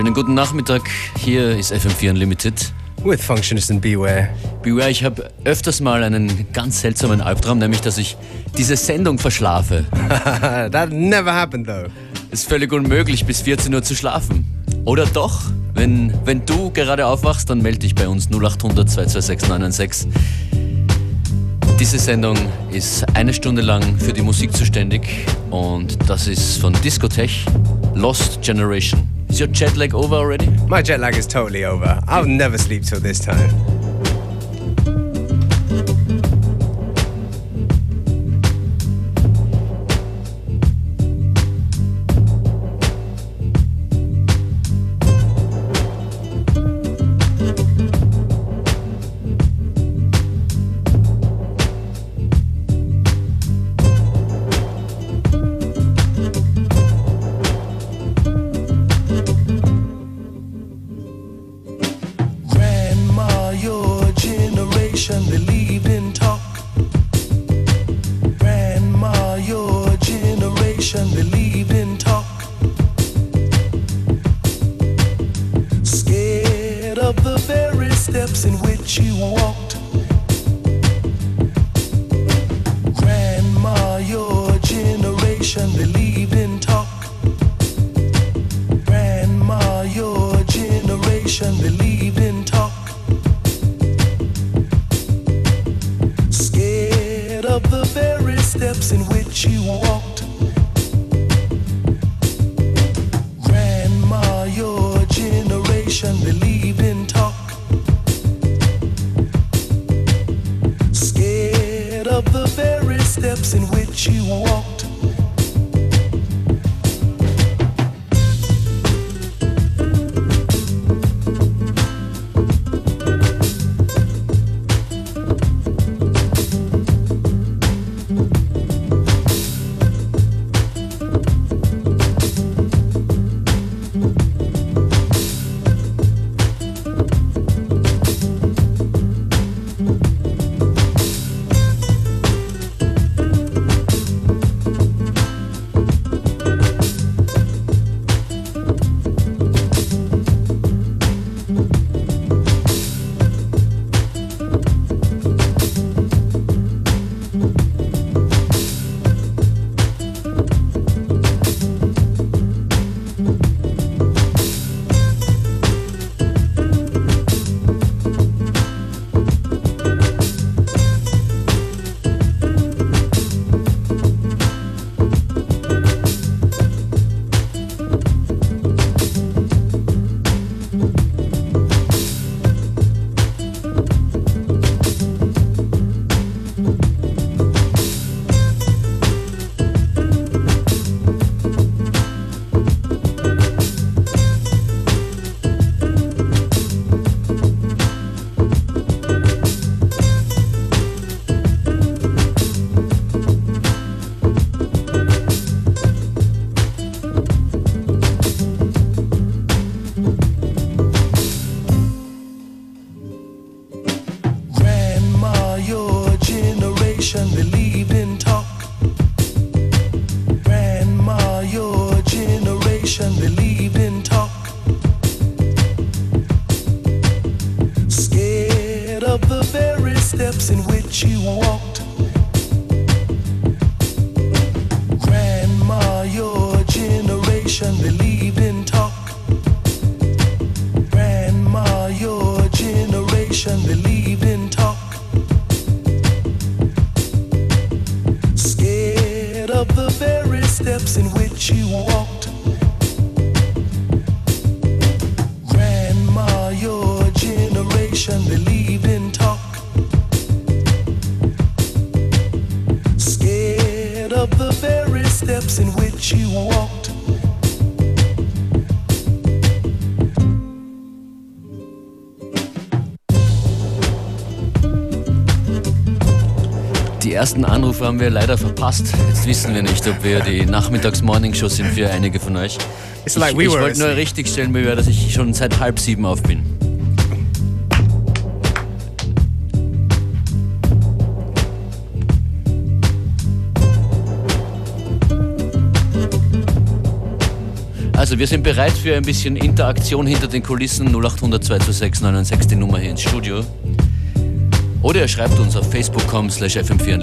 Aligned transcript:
Schönen 0.00 0.14
guten 0.14 0.32
Nachmittag. 0.32 0.88
Hier 1.18 1.58
ist 1.58 1.74
FM4 1.74 2.12
Unlimited. 2.12 2.72
With 3.04 3.22
Functionist 3.22 3.70
and 3.70 3.82
Beware. 3.82 4.30
Beware, 4.62 4.88
ich 4.88 5.04
habe 5.04 5.30
öfters 5.44 5.82
mal 5.82 6.02
einen 6.02 6.50
ganz 6.54 6.80
seltsamen 6.80 7.20
Albtraum, 7.20 7.58
nämlich 7.58 7.82
dass 7.82 7.98
ich 7.98 8.16
diese 8.56 8.78
Sendung 8.78 9.18
verschlafe. 9.18 9.84
That 10.70 10.90
never 10.90 11.34
happened 11.34 11.66
though. 11.66 11.90
Es 12.30 12.40
ist 12.40 12.48
völlig 12.48 12.72
unmöglich, 12.72 13.26
bis 13.26 13.42
14 13.42 13.74
Uhr 13.74 13.82
zu 13.82 13.94
schlafen. 13.94 14.46
Oder 14.86 15.04
doch? 15.04 15.38
Wenn, 15.74 16.14
wenn 16.24 16.46
du 16.46 16.70
gerade 16.70 17.04
aufwachst, 17.04 17.50
dann 17.50 17.60
melde 17.60 17.80
dich 17.80 17.94
bei 17.94 18.08
uns 18.08 18.30
0800 18.30 18.88
226 18.88 19.50
996. 19.50 20.12
Diese 21.78 21.98
Sendung 21.98 22.38
ist 22.72 23.04
eine 23.14 23.34
Stunde 23.34 23.60
lang 23.60 23.98
für 23.98 24.14
die 24.14 24.22
Musik 24.22 24.56
zuständig 24.56 25.26
und 25.50 25.98
das 26.08 26.26
ist 26.26 26.56
von 26.56 26.72
Discotech 26.82 27.44
Lost 27.94 28.40
Generation. 28.40 29.09
Is 29.30 29.38
your 29.38 29.46
jet 29.46 29.76
lag 29.76 29.94
over 29.94 30.16
already? 30.16 30.48
My 30.66 30.82
jet 30.82 30.98
lag 30.98 31.14
is 31.14 31.24
totally 31.24 31.64
over. 31.64 32.00
I'll 32.08 32.26
never 32.26 32.58
sleep 32.58 32.82
till 32.82 32.98
this 32.98 33.20
time. 33.20 33.79
Generation 91.30 91.99
ersten 277.20 277.44
Anrufe 277.44 277.84
haben 277.84 278.00
wir 278.00 278.08
leider 278.08 278.38
verpasst. 278.38 278.94
Jetzt 279.10 279.26
wissen 279.26 279.54
wir 279.54 279.62
nicht, 279.62 279.86
ob 279.86 280.02
wir 280.02 280.20
die 280.20 280.46
Nachmittags-Morning-Show 280.46 281.48
sind 281.48 281.66
für 281.66 281.90
einige 281.90 282.18
von 282.18 282.34
euch. 282.34 282.56
It's 283.04 283.14
like 283.16 283.32
ich 283.32 283.36
we 283.36 283.42
ich 283.42 283.52
were 283.52 283.60
wollte 283.60 283.78
nur 283.78 283.88
asleep. 283.88 284.00
richtig 284.00 284.28
stellen, 284.28 284.54
Beware, 284.54 284.76
dass 284.76 284.86
ich 284.86 285.12
schon 285.12 285.34
seit 285.34 285.60
halb 285.60 285.78
sieben 285.78 286.06
auf 286.06 286.22
bin. 286.22 286.42
Also 297.92 298.18
wir 298.18 298.26
sind 298.26 298.42
bereit 298.42 298.72
für 298.72 298.96
ein 298.96 299.02
bisschen 299.02 299.36
Interaktion 299.36 300.06
hinter 300.06 300.26
den 300.26 300.42
Kulissen 300.42 300.86
0800 300.86 301.44
226 301.44 302.00
996 302.00 302.46
die 302.46 302.56
Nummer 302.56 302.78
hier 302.78 302.92
ins 302.92 303.02
Studio. 303.02 303.44
Oder 304.82 305.00
ihr 305.00 305.08
schreibt 305.08 305.38
uns 305.38 305.56
auf 305.56 305.70
facebook.com 305.70 306.30
slash 306.30 306.56
fm4 306.56 306.98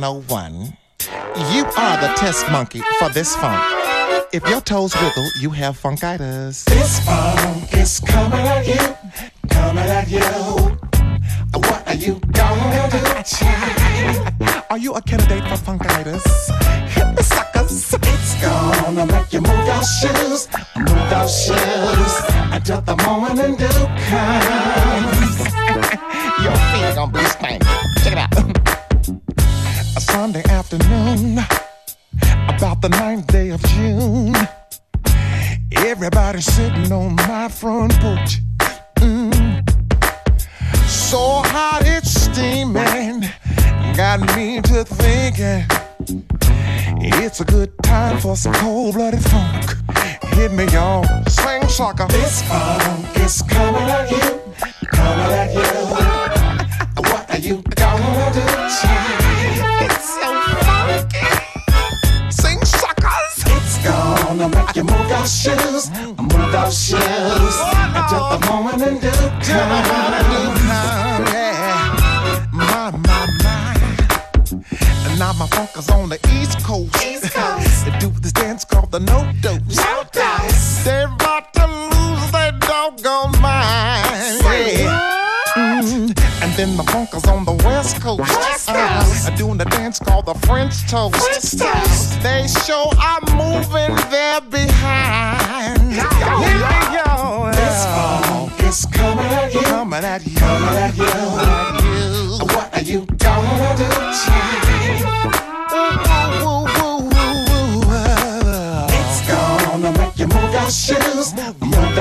101. 0.00 0.76
You 1.52 1.64
are 1.64 2.00
the 2.00 2.12
test 2.16 2.48
monkey 2.52 2.80
for 2.98 3.08
this 3.08 3.34
funk. 3.34 3.60
If 4.32 4.46
your 4.48 4.60
toes 4.60 4.94
wiggle, 4.94 5.28
you 5.40 5.50
have 5.50 5.76
funkitis. 5.80 6.64
This 6.66 7.00
funk 7.00 7.72
is 7.74 7.98
coming 8.00 8.46
at 8.46 8.66
you, 8.66 8.96
coming 9.48 9.84
at 9.84 10.08
you. 10.08 10.20
What 11.52 11.88
are 11.88 11.94
you 11.94 12.20
gonna 12.32 12.88
do, 12.90 13.22
child? 13.24 14.34
Are 14.70 14.78
you 14.78 14.92
a 14.94 15.02
candidate 15.02 15.44
for 15.48 15.56
funkitis? 15.56 16.22
Hit 16.90 17.16
me, 17.16 17.22
suckers. 17.22 17.94
It's 17.94 18.34
gonna 18.42 19.06
make 19.06 19.32
you 19.32 19.40
move 19.40 19.66
those 19.66 19.90
shoes, 19.98 20.48
move 20.76 21.10
those 21.10 21.44
shoes 21.44 22.14
until 22.52 22.80
the 22.82 22.96
morning 23.04 23.56
dew 23.56 23.66
comes. 23.66 24.47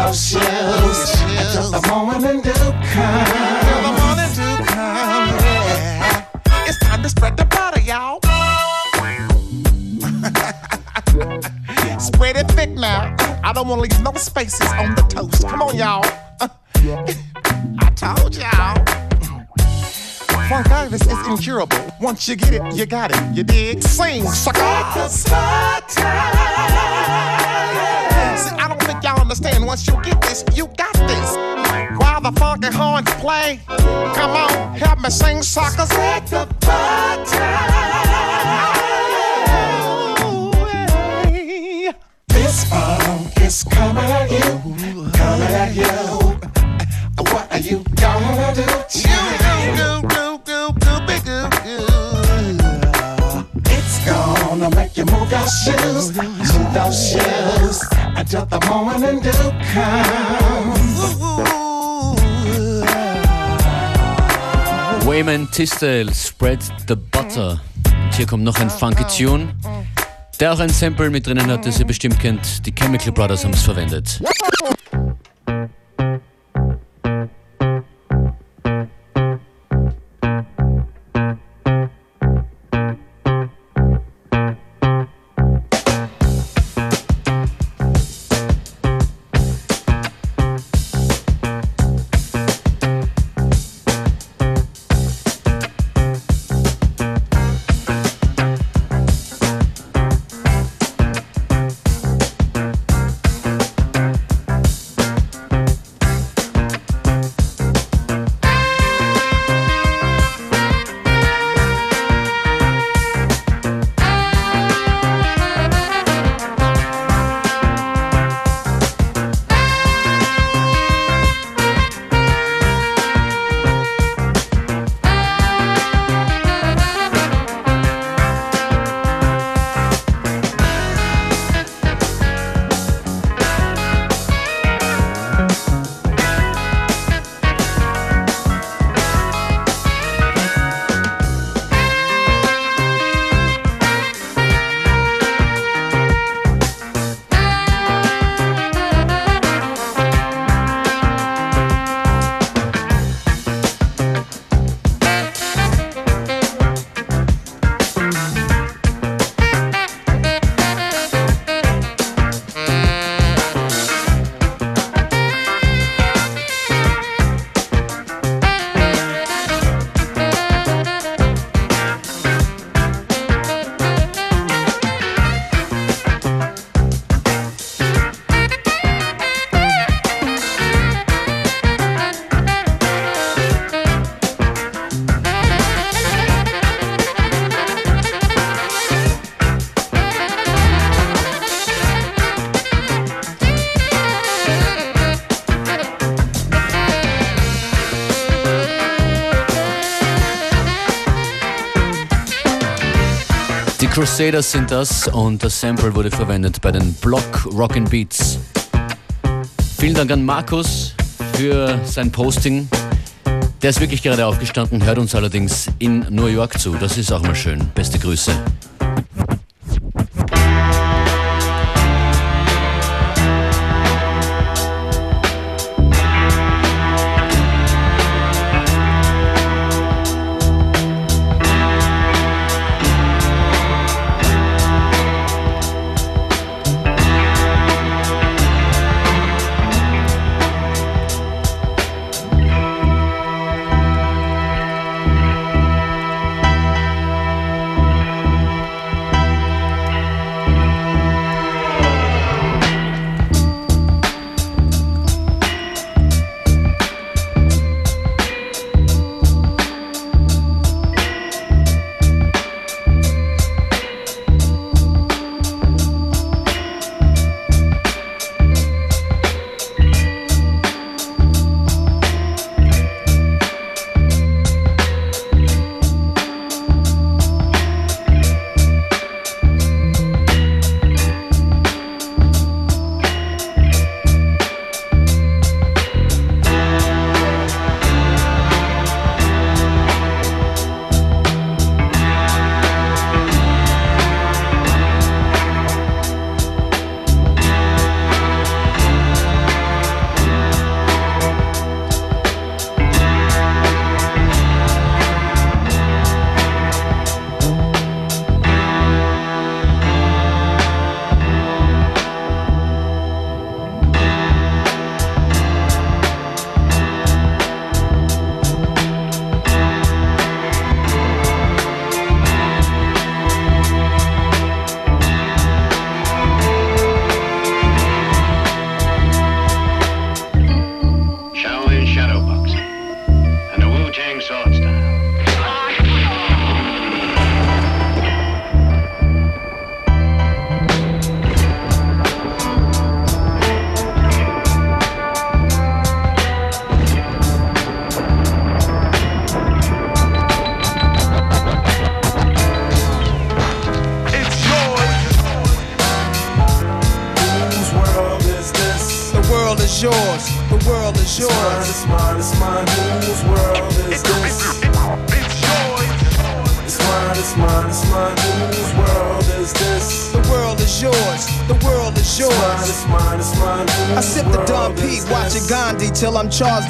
Move 0.07 0.15
those 0.15 0.29
shoes 0.29 1.21
until 1.21 1.71
the 1.71 1.81
morning 1.87 2.41
comes. 2.41 2.55
Until 2.55 3.81
the 3.83 3.91
morning 3.99 4.31
dew 4.33 4.55
comes, 4.65 5.43
yeah. 5.43 6.25
It's 6.65 6.79
time 6.79 7.03
to 7.03 7.09
spread 7.09 7.35
the 7.37 7.45
butter, 7.45 7.79
y'all. 7.81 8.19
spread 11.99 12.37
it 12.37 12.47
thick 12.51 12.69
now. 12.71 13.15
I 13.43 13.51
don't 13.53 13.67
want 13.67 13.83
to 13.83 13.89
leave 13.89 14.01
no 14.03 14.13
spaces 14.13 14.71
on 14.73 14.95
the 14.95 15.01
toast. 15.03 15.47
Come 15.47 15.61
on, 15.61 15.75
y'all. 15.75 16.03
I 16.39 16.49
told 17.95 18.35
y'all. 18.35 18.75
Funkitis 20.47 21.05
is 21.05 21.27
incurable. 21.27 21.77
Once 21.99 22.29
you 22.29 22.37
get 22.37 22.53
it, 22.53 22.73
you 22.73 22.85
got 22.85 23.11
it. 23.11 23.19
You 23.35 23.43
dig? 23.43 23.83
Sing, 23.83 24.23
sucker. 24.23 24.61
See, 28.37 28.55
I 28.55 28.67
don't 28.67 28.76
y'all 29.07 29.21
understand. 29.21 29.65
Once 29.65 29.87
you 29.87 29.93
get 30.03 30.21
this, 30.21 30.43
you 30.53 30.67
got 30.77 30.93
this. 30.93 31.35
While 31.99 32.21
the 32.21 32.33
funky 32.37 32.71
horns 32.75 33.09
play, 33.15 33.59
come 33.67 34.31
on, 34.31 34.75
help 34.75 34.99
me 34.99 35.09
sing, 35.09 35.41
suckers. 35.41 35.89
the 36.29 36.47
butter. 36.65 37.53
This 42.27 42.65
funk 42.69 43.41
is 43.41 43.63
coming 43.63 44.03
at 44.03 44.31
you, 44.31 44.39
coming 45.19 45.53
at 45.63 45.75
you. 45.75 45.95
What 47.31 47.51
are 47.51 47.59
you 47.59 47.83
gonna 47.95 48.53
do? 48.55 48.67
You 49.03 49.19
do, 49.47 49.89
do, 50.15 50.27
do, 50.49 50.59
do, 50.83 50.93
be 51.07 51.15
do, 51.27 51.39
do. 51.65 51.77
It's 53.75 53.97
gonna 54.05 54.69
make 54.75 54.97
you 54.97 55.05
move 55.05 55.29
those 55.29 55.53
shoes, 55.63 56.15
move 56.15 56.73
those 56.73 57.09
shoes 57.09 58.06
until 58.17 58.45
the 58.45 58.59
morning 58.67 59.21
dew 59.21 59.51
comes. 59.73 60.97
Wayman 65.05 65.47
Tisdale, 65.51 66.13
Spread 66.13 66.61
the 66.87 66.95
Butter. 66.95 67.61
Und 67.85 68.15
hier 68.15 68.25
kommt 68.25 68.43
noch 68.43 68.59
ein 68.59 68.69
funky 68.69 69.03
Tune, 69.05 69.55
der 70.39 70.53
auch 70.53 70.59
ein 70.59 70.69
Sample 70.69 71.09
mit 71.09 71.25
drinnen 71.27 71.49
hat, 71.49 71.65
das 71.65 71.79
ihr 71.79 71.85
bestimmt 71.85 72.19
kennt. 72.19 72.65
Die 72.65 72.73
Chemical 72.73 73.11
Brothers 73.11 73.45
haben 73.45 73.53
es 73.53 73.63
verwendet. 73.63 74.21
Die 203.79 203.85
Crusaders 203.85 204.51
sind 204.51 204.71
das 204.71 205.07
und 205.07 205.43
das 205.43 205.61
Sample 205.61 205.93
wurde 205.93 206.09
verwendet 206.09 206.59
bei 206.61 206.71
den 206.71 206.93
Block 206.93 207.45
Rockin' 207.53 207.83
Beats. 207.83 208.39
Vielen 209.77 209.93
Dank 209.93 210.11
an 210.11 210.25
Markus 210.25 210.95
für 211.33 211.79
sein 211.85 212.11
Posting. 212.11 212.67
Der 213.61 213.69
ist 213.69 213.79
wirklich 213.79 214.01
gerade 214.01 214.25
aufgestanden, 214.25 214.83
hört 214.83 214.97
uns 214.97 215.13
allerdings 215.13 215.67
in 215.77 216.07
New 216.09 216.25
York 216.25 216.59
zu. 216.59 216.75
Das 216.75 216.97
ist 216.97 217.11
auch 217.11 217.21
mal 217.21 217.35
schön. 217.35 217.67
Beste 217.75 217.99
Grüße. 217.99 218.31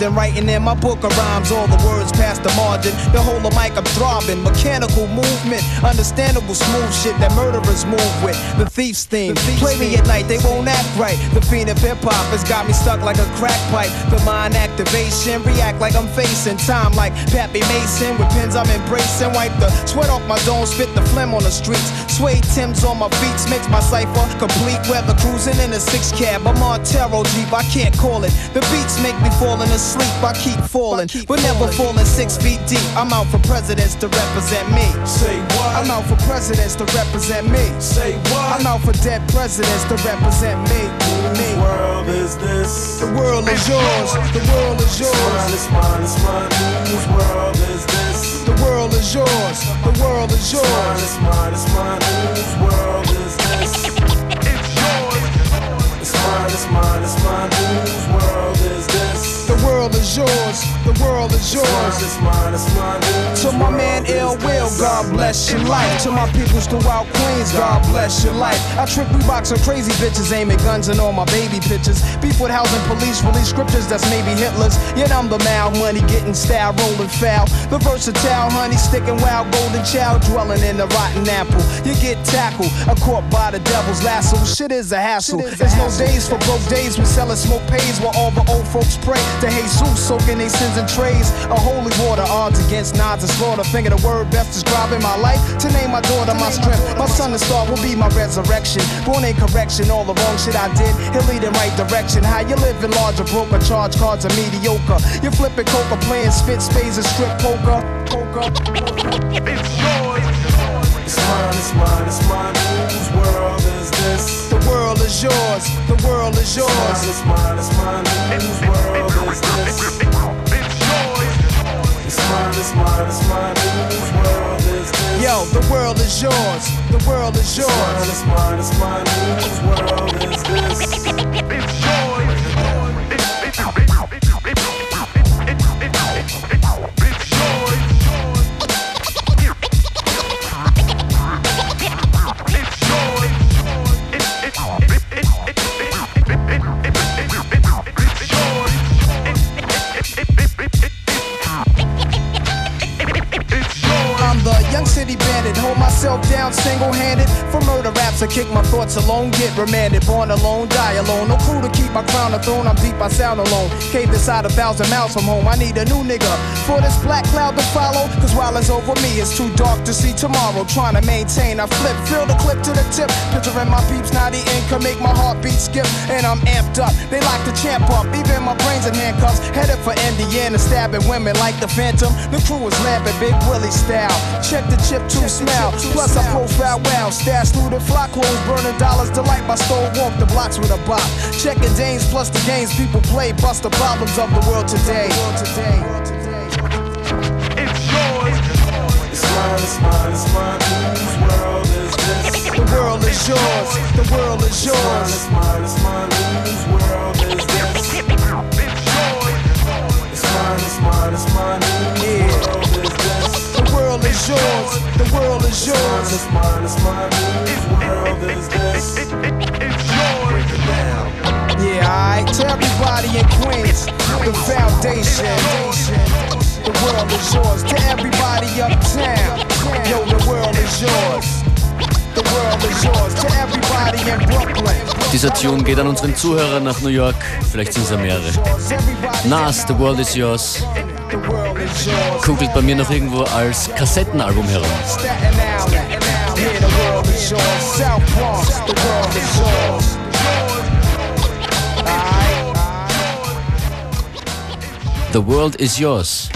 And 0.01 0.15
writing 0.15 0.49
in 0.49 0.63
my 0.63 0.75
book 0.75 1.03
of 1.03 1.15
rhymes. 1.17 1.51
All 1.51 1.67
the 1.67 1.81
words 1.85 2.11
past 2.11 2.43
the 2.43 2.53
margin. 2.55 2.91
The 3.13 3.21
whole 3.21 3.37
of 3.37 3.53
mic 3.55 3.77
I'm 3.77 3.85
throbbing. 3.97 4.43
Mechanical 4.67 5.07
movement, 5.07 5.63
understandable 5.81 6.53
smooth 6.53 6.91
shit 6.93 7.15
that 7.23 7.31
murderers 7.39 7.85
move 7.87 8.03
with. 8.19 8.35
The 8.59 8.67
thief's 8.67 9.05
theme. 9.05 9.33
Play 9.63 9.79
me 9.79 9.95
at 9.95 10.05
night, 10.07 10.27
they 10.27 10.43
won't 10.43 10.67
act 10.67 10.91
right. 10.99 11.15
The 11.31 11.39
fiend 11.39 11.69
of 11.71 11.79
hip 11.79 12.03
hop 12.03 12.27
has 12.35 12.43
got 12.43 12.67
me 12.67 12.73
stuck 12.73 12.99
like 12.99 13.15
a 13.15 13.23
crack 13.39 13.55
pipe. 13.71 13.87
The 14.11 14.19
mind 14.27 14.59
activation, 14.59 15.41
react 15.47 15.79
like 15.79 15.95
I'm 15.95 16.11
facing 16.11 16.57
time 16.57 16.91
like 16.99 17.15
Pappy 17.31 17.63
Mason 17.71 18.19
with 18.19 18.27
pins 18.35 18.59
I'm 18.59 18.67
embracing. 18.67 19.31
Wipe 19.31 19.55
the 19.63 19.71
sweat 19.87 20.09
off 20.11 20.27
my 20.27 20.37
dome, 20.43 20.67
spit 20.67 20.91
the 20.99 21.01
phlegm 21.15 21.33
on 21.33 21.47
the 21.47 21.49
streets. 21.49 21.87
Suede 22.11 22.43
Tim's 22.51 22.83
on 22.83 22.99
my 22.99 23.07
beats 23.23 23.47
makes 23.47 23.71
my 23.71 23.79
cipher 23.79 24.27
complete. 24.35 24.83
Weather 24.91 25.15
cruising 25.23 25.55
in 25.63 25.71
a 25.71 25.79
six 25.79 26.11
cab, 26.11 26.43
a 26.43 26.51
Montero 26.59 27.23
deep, 27.39 27.55
I 27.55 27.63
can't 27.71 27.95
call 27.95 28.27
it. 28.27 28.35
The 28.51 28.59
beats 28.67 28.99
make 28.99 29.15
me 29.23 29.31
falling 29.39 29.71
asleep, 29.71 30.11
I 30.19 30.35
keep 30.35 30.59
falling, 30.67 31.07
but 31.23 31.39
never 31.39 31.71
falling 31.71 32.03
six 32.03 32.35
feet 32.35 32.59
deep. 32.67 32.83
I'm 32.99 33.15
out 33.15 33.31
for 33.31 33.39
presidents 33.47 33.95
to 34.03 34.11
represent 34.11 34.56
me. 34.73 34.87
Say 35.05 35.37
what? 35.55 35.75
I'm 35.77 35.89
out 35.91 36.05
for 36.09 36.17
presidents 36.25 36.75
to 36.75 36.85
represent 36.97 37.49
me. 37.49 37.65
Say 37.79 38.17
what? 38.31 38.59
I'm 38.59 38.65
out 38.65 38.81
for 38.81 38.93
dead 39.05 39.21
presidents 39.29 39.83
to 39.91 39.95
represent 40.07 40.57
me. 40.71 40.81
Whose 41.37 41.55
world 41.61 42.07
is 42.09 42.37
this? 42.37 42.99
The 42.99 43.07
world 43.13 43.47
is 43.49 43.67
yours. 43.69 44.09
The 44.33 44.43
world 44.53 44.79
is 44.81 44.99
It's 44.99 45.11
mine, 45.13 45.37
yours. 45.37 45.53
it's 45.53 45.69
mine, 45.71 46.01
it's 46.03 46.17
mine. 46.23 46.51
Whose 46.89 47.07
world 47.13 47.55
is 47.73 47.83
this? 47.85 48.19
The 48.49 48.55
world 48.63 48.93
is 48.93 49.13
yours. 49.13 49.57
The 49.87 49.93
world 50.01 50.31
is 50.31 50.39
It's 50.39 50.53
mine, 50.53 50.63
yours. 50.63 51.03
it's 51.03 51.17
mine, 51.21 51.53
it's 51.53 51.67
mine. 51.75 52.01
Whose 52.33 52.55
world 52.63 53.07
is 53.21 53.33
this? 53.37 53.71
It's 54.51 54.69
yours. 54.81 55.23
It's 56.01 56.13
mine, 56.15 56.51
it's 56.55 56.67
mine, 56.71 57.03
it's 57.03 57.17
mine. 57.23 57.51
Whose 57.51 58.07
world 58.15 58.57
is 58.75 58.87
this? 58.87 59.36
The 59.57 59.65
world 59.65 59.95
is 59.95 60.15
yours. 60.17 60.57
The 60.85 60.93
world 61.03 61.31
is 61.31 61.41
It's 61.41 61.55
mine, 61.55 61.83
yours. 61.83 62.01
it's 62.03 62.21
mine, 62.21 62.53
it's 62.53 62.75
mine. 62.75 63.01
To 63.41 63.57
my 63.57 63.69
man 63.69 64.05
Ill 64.07 64.37
Will. 64.45 64.69
God 64.79 65.11
bless 65.11 65.51
your 65.51 65.59
life. 65.61 66.03
To 66.03 66.11
my 66.11 66.29
peoples 66.31 66.67
throughout 66.67 67.05
Queens, 67.13 67.51
God 67.51 67.81
bless 67.91 68.23
your 68.23 68.33
life. 68.33 68.59
I 68.77 68.85
trick 68.85 69.07
we 69.11 69.19
box 69.25 69.51
on 69.51 69.59
crazy 69.59 69.91
bitches, 69.93 70.31
aiming 70.31 70.57
guns 70.57 70.87
and 70.89 70.99
all 70.99 71.11
my 71.13 71.25
baby 71.25 71.59
pictures. 71.59 72.01
Beef 72.17 72.39
with 72.39 72.51
housing 72.51 72.81
police, 72.87 73.23
release 73.23 73.49
scriptures 73.49 73.87
that's 73.87 74.07
maybe 74.09 74.31
Hitler's. 74.39 74.77
Yet 74.97 75.11
I'm 75.11 75.27
the 75.29 75.39
mal 75.39 75.71
money 75.71 76.01
getting 76.01 76.33
style, 76.33 76.73
rolling 76.73 77.09
foul. 77.09 77.45
The 77.69 77.79
versatile 77.79 78.49
honey 78.51 78.77
sticking 78.77 79.17
wild, 79.17 79.51
golden 79.51 79.83
child 79.85 80.21
dwelling 80.23 80.61
in 80.63 80.77
the 80.77 80.87
rotten 80.87 81.27
apple. 81.29 81.61
You 81.85 81.93
get 82.01 82.23
tackled, 82.25 82.71
a 82.87 82.95
caught 83.01 83.29
by 83.31 83.51
the 83.51 83.59
devil's 83.59 84.03
lasso. 84.03 84.37
Shit 84.45 84.71
is 84.71 84.91
a 84.91 84.99
hassle. 84.99 85.39
There's 85.41 85.75
no 85.77 85.89
days 85.97 86.27
for 86.29 86.37
broke 86.45 86.63
days. 86.69 86.97
We 86.97 87.05
selling 87.05 87.35
smoke 87.37 87.65
pays 87.67 87.99
while 87.99 88.15
all 88.15 88.31
the 88.31 88.45
old 88.51 88.67
folks 88.67 88.97
pray 88.97 89.21
to 89.41 89.46
Jesus, 89.51 90.07
soaking 90.07 90.37
their 90.37 90.49
sins 90.49 90.77
in 90.77 90.87
trays. 90.87 91.31
A 91.51 91.59
holy 91.59 91.91
water, 92.05 92.23
odds 92.27 92.59
against 92.65 92.95
nods 92.95 93.23
and 93.23 93.31
slaughter. 93.31 93.63
Finger 93.63 93.89
the 93.89 94.01
word 94.05 94.29
best 94.31 94.53
describing 94.53 95.01
my 95.01 95.15
life. 95.17 95.39
To 95.59 95.67
name 95.71 95.91
my 95.91 96.01
daughter 96.01 96.33
my 96.35 96.51
strength. 96.51 96.83
My 96.97 97.07
son 97.07 97.31
and 97.31 97.41
star 97.41 97.67
will 97.69 97.81
be 97.81 97.95
my 97.95 98.09
resurrection. 98.09 98.81
Born 99.05 99.23
in 99.23 99.35
correction, 99.35 99.89
all 99.89 100.05
the 100.05 100.13
wrong 100.13 100.37
shit 100.37 100.55
I 100.55 100.67
did. 100.75 100.93
He'll 101.13 101.27
lead 101.31 101.43
in 101.43 101.53
right 101.53 101.75
direction. 101.77 102.23
How 102.23 102.41
you 102.41 102.55
living 102.55 102.91
larger, 102.91 103.23
broker, 103.25 103.59
charge 103.59 103.95
cards 103.97 104.25
are 104.25 104.35
mediocre. 104.35 104.99
You 105.23 105.31
flipping 105.31 105.65
coca, 105.65 105.97
playing 106.07 106.31
spit 106.31 106.61
spades 106.61 106.97
and 106.97 107.05
strip 107.05 107.33
poker. 107.39 107.79
Poker. 108.07 108.51
It's 109.47 109.71
yours. 109.79 110.37
It's 111.07 111.15
mine, 111.15 111.55
it's 111.55 111.73
mine, 111.73 112.07
it's 112.07 112.21
mine. 112.27 112.55
Whose 112.91 113.09
world 113.15 113.61
is 113.61 113.91
this? 113.91 114.46
The 114.49 114.59
world 114.69 114.99
is 115.01 115.21
yours. 115.23 115.63
The 115.87 115.97
world 116.07 116.35
is 116.35 116.41
It's 116.41 116.57
yours. 116.57 116.69
mine, 116.69 117.07
it's 117.07 117.23
mine, 117.25 117.57
it's 117.57 117.71
mine. 117.77 118.05
Whose 118.39 118.61
world 118.67 119.11
is 119.31 119.41
this? 119.41 119.99
It's 120.57 120.75
yours. 120.87 121.35
It's 122.07 122.19
mine, 122.29 122.55
it's 122.55 122.71
mine, 122.75 123.07
it's 123.07 123.21
mine. 123.27 123.55
Whose 123.91 124.11
world 124.13 124.61
is 124.61 124.91
this? 124.91 125.23
Yo, 125.23 125.45
the 125.51 125.63
world 125.71 125.97
is 125.99 126.21
yours. 126.21 126.63
The 126.91 127.01
world 127.09 127.35
is 127.35 127.57
yours. 127.57 127.69
Mine, 127.69 128.09
it's 128.09 128.23
mine, 128.25 128.59
it's 128.59 128.71
mine. 128.79 129.05
Whose 129.41 129.59
world 129.67 130.15
is 130.23 130.41
this? 130.43 130.79
It's 131.51 131.73
yours. 131.85 132.36
Kick 158.29 158.49
my 158.51 158.61
thoughts 158.63 158.95
alone, 158.95 159.31
get 159.31 159.55
remanded. 159.57 160.05
Born 160.05 160.31
alone, 160.31 160.67
die 160.69 160.93
alone. 160.93 161.29
No 161.29 161.37
crew 161.37 161.61
to 161.61 161.69
keep 161.69 161.91
my 161.91 162.03
crown 162.03 162.33
a 162.33 162.39
throne. 162.39 162.67
I'm 162.67 162.75
deep, 162.75 162.95
I 162.95 163.07
sound 163.07 163.39
alone. 163.39 163.69
Cave 163.91 164.09
inside 164.09 164.45
a 164.45 164.49
thousand 164.49 164.89
miles 164.89 165.13
from 165.13 165.23
home. 165.23 165.47
I 165.47 165.55
need 165.55 165.77
a 165.77 165.85
new 165.85 166.03
nigga 166.03 166.31
for 166.65 166.81
this 166.81 166.97
black 167.03 167.25
cloud 167.25 167.55
to 167.57 167.63
follow. 167.73 168.07
Cause 168.21 168.33
while 168.35 168.55
it's 168.57 168.69
over 168.69 168.95
me, 169.01 169.19
it's 169.19 169.35
too 169.37 169.53
dark 169.55 169.76
to 169.87 169.93
see 169.95 170.11
tomorrow. 170.11 170.67
Trying 170.67 170.99
to 170.99 171.03
maintain, 171.07 171.63
I 171.63 171.65
flip, 171.65 171.95
fill 172.11 172.27
the 172.27 172.35
clip 172.43 172.59
to 172.67 172.75
the 172.75 172.83
tip. 172.91 173.07
Picturing 173.31 173.71
my 173.71 173.79
peeps, 173.87 174.11
naughty 174.11 174.43
income, 174.59 174.83
make 174.83 174.99
my 174.99 175.15
heartbeat 175.15 175.55
skip. 175.55 175.87
And 176.11 176.27
I'm 176.27 176.43
amped 176.43 176.77
up. 176.77 176.91
They 177.07 177.23
like 177.23 177.39
to 177.47 177.55
champ 177.55 177.87
up, 177.95 178.05
even 178.11 178.43
my 178.43 178.53
brains 178.67 178.85
in 178.85 178.93
handcuffs. 178.93 179.39
Headed 179.55 179.79
for 179.87 179.95
Indiana, 180.11 180.59
stabbing 180.59 181.07
women 181.07 181.39
like 181.39 181.55
the 181.63 181.71
Phantom. 181.71 182.11
The 182.35 182.43
crew 182.43 182.67
is 182.67 182.75
laughing, 182.83 183.15
Big 183.23 183.35
Willie 183.47 183.71
style. 183.71 184.11
Check 184.43 184.67
the 184.67 184.75
chip 184.83 185.07
to 185.07 185.29
smell. 185.31 185.71
Plus 185.95 186.19
I 186.19 186.23
profile 186.35 186.83
wow, 186.91 187.09
stash 187.09 187.55
through 187.55 187.71
the 187.71 187.79
flock 187.79 188.11
clothes, 188.11 188.41
burning 188.43 188.77
dollars. 188.77 189.09
Delight 189.15 189.47
my 189.47 189.55
stove, 189.55 189.95
walk 189.95 190.11
the 190.19 190.27
blocks 190.27 190.59
with 190.59 190.75
a 190.75 190.79
bop. 190.83 191.07
Checking 191.39 191.71
dames 191.79 192.03
plus 192.11 192.27
the 192.29 192.43
games 192.43 192.75
people 192.75 192.99
play, 193.07 193.31
bust 193.31 193.63
the 193.63 193.71
problems 193.79 194.19
of 194.19 194.27
the 194.35 194.43
world 194.51 194.67
today. 194.67 195.07
It's 195.31 195.47
mine, 195.55 196.16
it's 199.67 199.81
mine, 199.81 200.11
it's 200.13 200.33
mine. 200.33 200.61
Whose 200.95 201.17
world 201.27 201.67
is 201.67 201.91
this? 202.07 202.31
The 202.55 202.65
world 202.71 203.03
is 203.03 203.27
yours. 203.27 203.69
The 203.99 204.05
world 204.15 204.41
is 204.41 204.47
It's 204.47 204.65
yours. 204.65 205.09
it's 205.11 205.27
mine, 205.31 205.63
it's 205.63 205.77
mine. 205.83 206.11
Whose 206.47 206.65
world 206.71 207.17
is 207.17 207.45
this? 207.51 207.99
It's 210.13 210.23
mine, 210.35 210.59
it's 210.63 210.79
mine, 210.87 211.13
it's 211.13 211.27
mine. 211.35 211.61
Whose 211.99 212.47
world 212.47 212.71
is 212.79 212.93
this? 213.03 213.57
The 213.59 213.63
world 213.75 214.03
is 214.05 214.29
yours. 214.29 214.71
The 215.01 215.07
world 215.15 215.43
is 215.43 215.67
yours. 215.67 216.07
it's 216.15 216.27
mine, 216.31 216.63
it's 216.63 216.77
mine. 216.83 217.11
Whose 217.47 217.65
world 217.83 218.23
is 218.23 218.47
this? 218.49 218.85
Yeah, 221.59 221.83
alright. 221.91 222.27
To 222.35 222.43
everybody 222.47 223.09
in 223.19 223.27
Queens, 223.43 223.85
the 224.23 224.33
foundation. 224.47 225.37
The 226.63 226.73
world 226.83 227.11
is 227.11 227.33
yours. 227.33 227.63
To 227.63 227.75
everybody 227.91 228.49
uptown, 228.61 229.26
Dieser 235.11 235.33
Tune 235.33 235.63
geht 235.63 235.79
an 235.79 235.87
unseren 235.87 236.15
Zuhörer 236.15 236.59
nach 236.59 236.79
New 236.81 236.89
York. 236.89 237.15
Vielleicht 237.51 237.73
sind 237.73 237.83
es 237.83 237.91
ja 237.91 237.97
mehrere. 237.97 238.31
Nas, 239.25 239.65
The 239.67 239.77
World 239.77 239.99
Is 239.99 240.15
Yours, 240.15 240.63
kugelt 242.23 242.53
bei 242.53 242.61
mir 242.61 242.75
noch 242.75 242.89
irgendwo 242.89 243.23
als 243.23 243.69
Kassettenalbum 243.75 244.47
herum. 244.47 244.67
The 255.13 255.21
world 255.25 255.55
is 255.55 255.79
yours. 255.79 256.29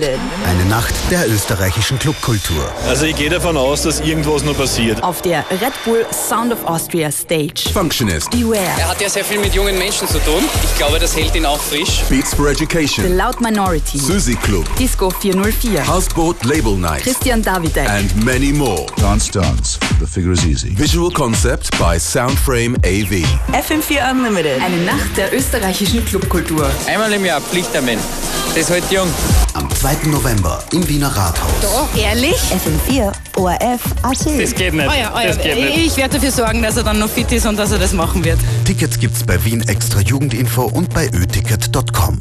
Limited. 0.00 0.18
Eine 0.46 0.64
Nacht 0.66 0.94
der 1.10 1.28
österreichischen 1.28 1.98
Clubkultur. 1.98 2.70
Also 2.86 3.06
ich 3.06 3.16
gehe 3.16 3.30
davon 3.30 3.56
aus, 3.56 3.82
dass 3.82 4.00
irgendwas 4.00 4.42
nur 4.44 4.54
passiert. 4.54 5.02
Auf 5.02 5.22
der 5.22 5.44
Red 5.50 5.72
Bull 5.84 6.04
Sound 6.12 6.52
of 6.52 6.64
Austria 6.66 7.10
Stage. 7.10 7.70
Functionist. 7.72 8.30
Beware. 8.30 8.60
Er 8.78 8.88
hat 8.88 9.00
ja 9.00 9.08
sehr 9.08 9.24
viel 9.24 9.38
mit 9.38 9.54
jungen 9.54 9.78
Menschen 9.78 10.06
zu 10.08 10.18
tun. 10.18 10.44
Ich 10.64 10.76
glaube, 10.76 10.98
das 10.98 11.16
hält 11.16 11.34
ihn 11.34 11.46
auch 11.46 11.60
frisch. 11.60 12.02
Beats 12.08 12.34
for 12.34 12.48
Education. 12.48 13.06
The 13.06 13.12
Loud 13.12 13.40
Minority. 13.40 13.98
Susi 13.98 14.34
Club. 14.36 14.64
Disco 14.78 15.10
404. 15.10 15.86
Houseboat 15.86 16.44
Label 16.44 16.76
Night. 16.76 17.02
Christian 17.02 17.42
Davide. 17.42 17.88
And 17.88 18.24
many 18.24 18.52
more. 18.52 18.86
Dance 18.96 19.30
Dance. 19.30 19.78
The 19.98 20.06
figure 20.06 20.32
is 20.32 20.44
easy. 20.44 20.74
Visual 20.76 21.10
Concept 21.10 21.70
by 21.78 21.98
Soundframe 21.98 22.76
AV. 22.84 23.24
FM4 23.52 24.10
Unlimited. 24.10 24.60
Eine 24.60 24.84
Nacht 24.84 25.16
der 25.16 25.32
österreichischen 25.34 26.04
Clubkultur. 26.04 26.70
Einmal 26.86 27.10
im 27.14 27.24
Jahr 27.24 27.40
Pflicht 27.40 27.70
Pflichtermann. 27.70 27.98
Das 28.48 28.58
ist 28.58 28.70
heute 28.70 28.94
jung. 28.94 29.08
Am 29.54 29.70
2. 29.70 30.08
November 30.10 30.62
im 30.72 30.86
Wiener 30.86 31.08
Rathaus. 31.08 31.50
Doch, 31.62 31.88
ehrlich? 31.96 32.36
FM4, 32.36 33.10
ORF, 33.36 33.80
AC. 34.02 34.38
Das 34.38 34.54
geht 34.54 34.74
nicht. 34.74 34.86
Euer, 34.86 35.12
euer. 35.14 35.28
Das 35.28 35.38
geht 35.38 35.56
nicht. 35.56 35.78
Ich 35.78 35.96
werde 35.96 36.16
dafür 36.16 36.30
sorgen, 36.30 36.62
dass 36.62 36.76
er 36.76 36.82
dann 36.82 36.98
noch 36.98 37.08
fit 37.08 37.32
ist 37.32 37.46
und 37.46 37.56
dass 37.58 37.72
er 37.72 37.78
das 37.78 37.94
machen 37.94 38.22
wird. 38.22 38.38
Tickets 38.66 38.98
gibt's 38.98 39.24
bei 39.24 39.42
Wien 39.46 39.66
Extra 39.66 40.00
Jugendinfo 40.00 40.64
und 40.64 40.92
bei 40.92 41.06
öticket.com. 41.06 42.18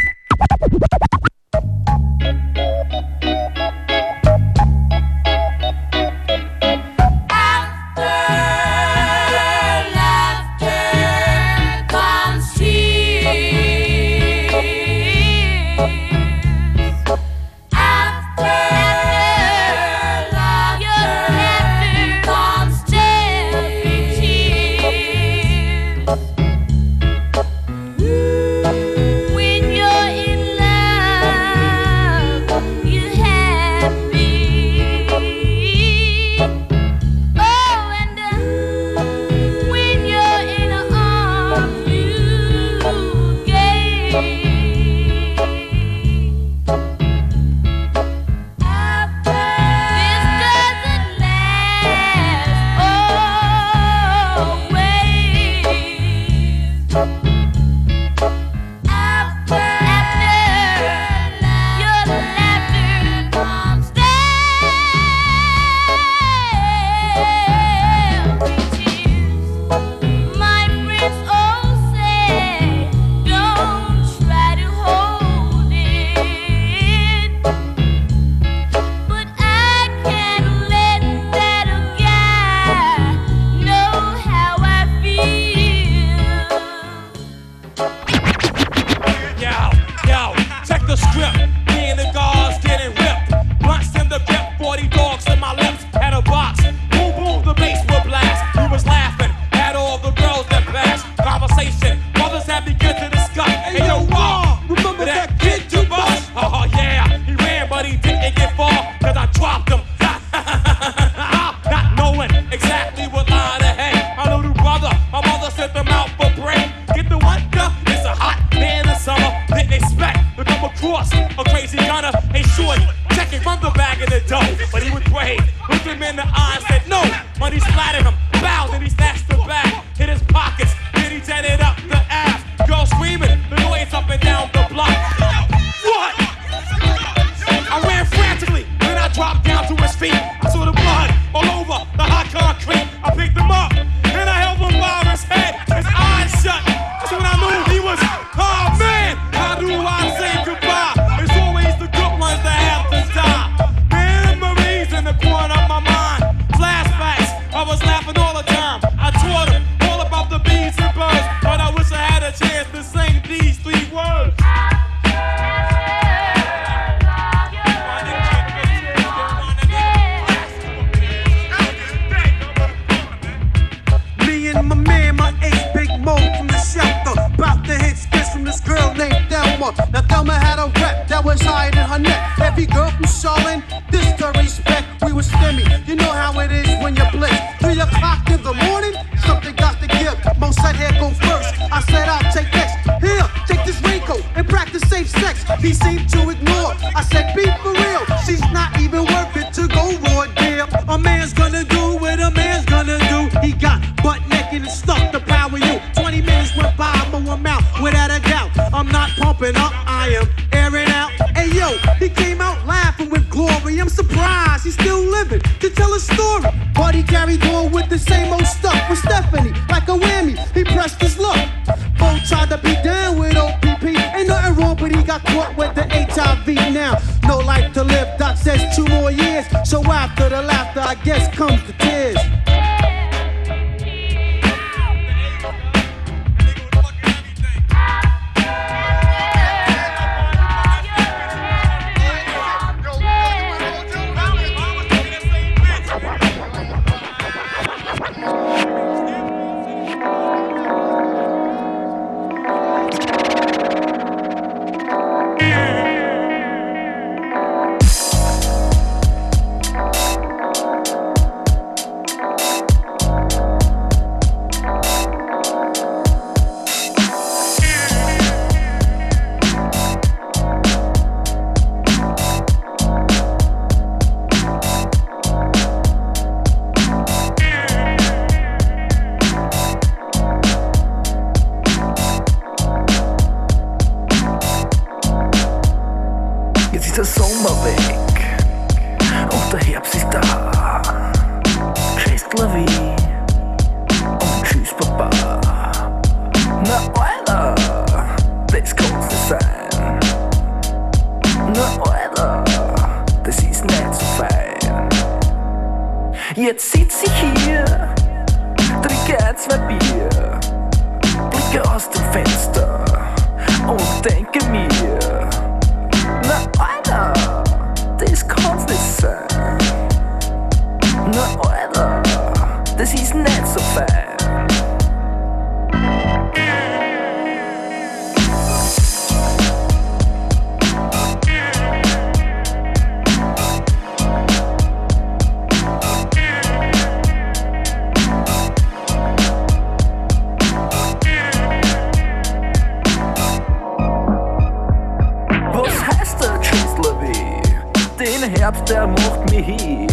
Herbst, 348.29 348.69
der 348.69 348.87
macht 348.87 349.29
mich 349.31 349.45
hin. 349.45 349.87